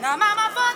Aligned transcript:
Na 0.00 0.14
mama 0.14 0.52
for 0.52 0.70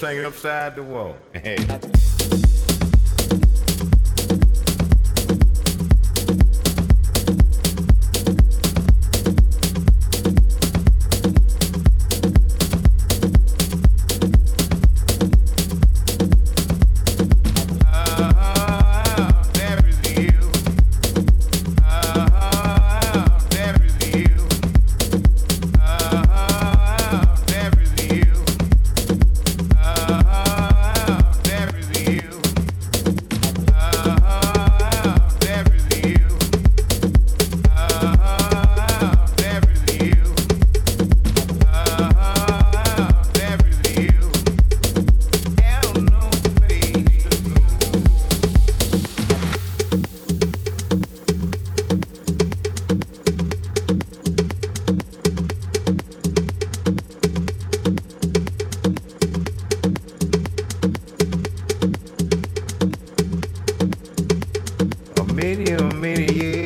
singing 0.00 0.24
upside 0.24 0.76
the 0.76 0.82
wall. 0.82 1.14
That's 65.56 65.70
that 65.70 65.90
blues 66.00 66.59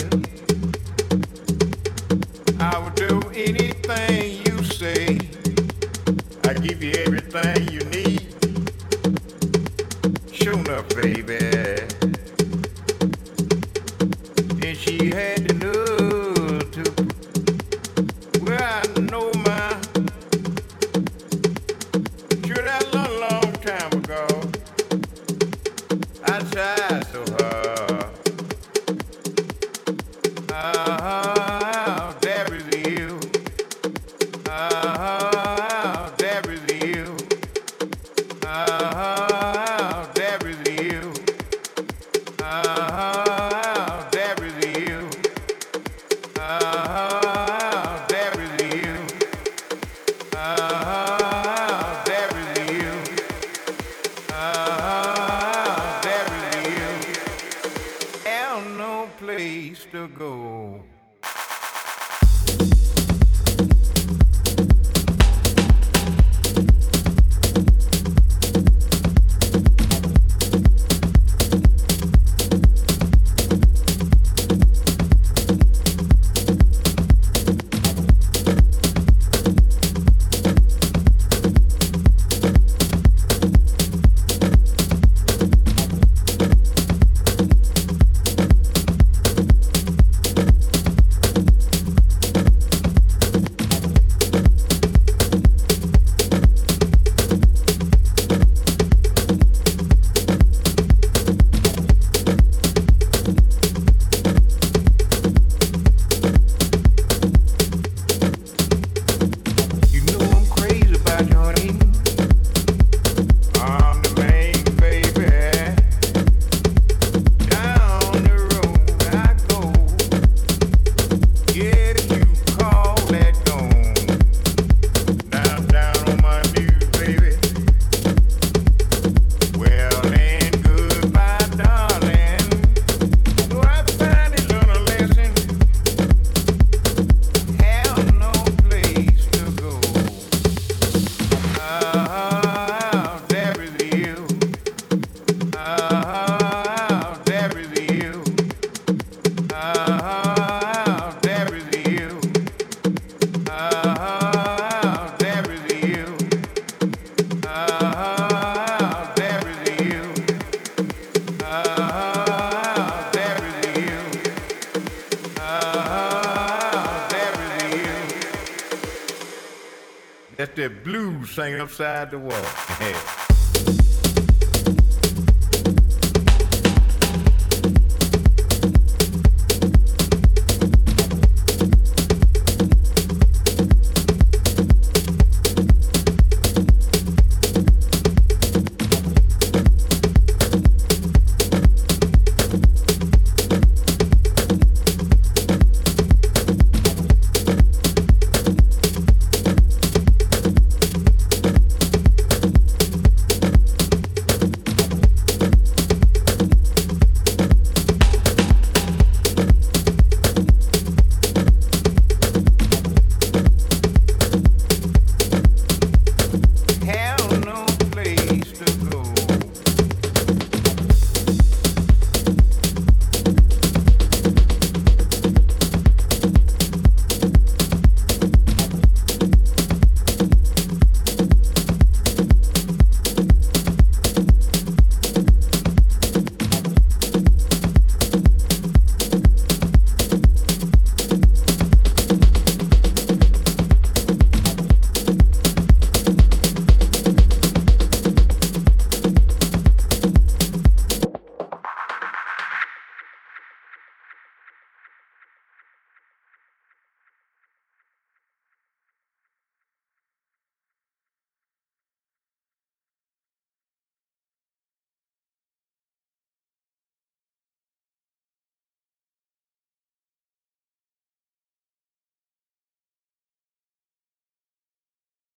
singing 171.35 171.61
upside 171.61 172.13
the 172.13 172.19
wall. 172.19 173.21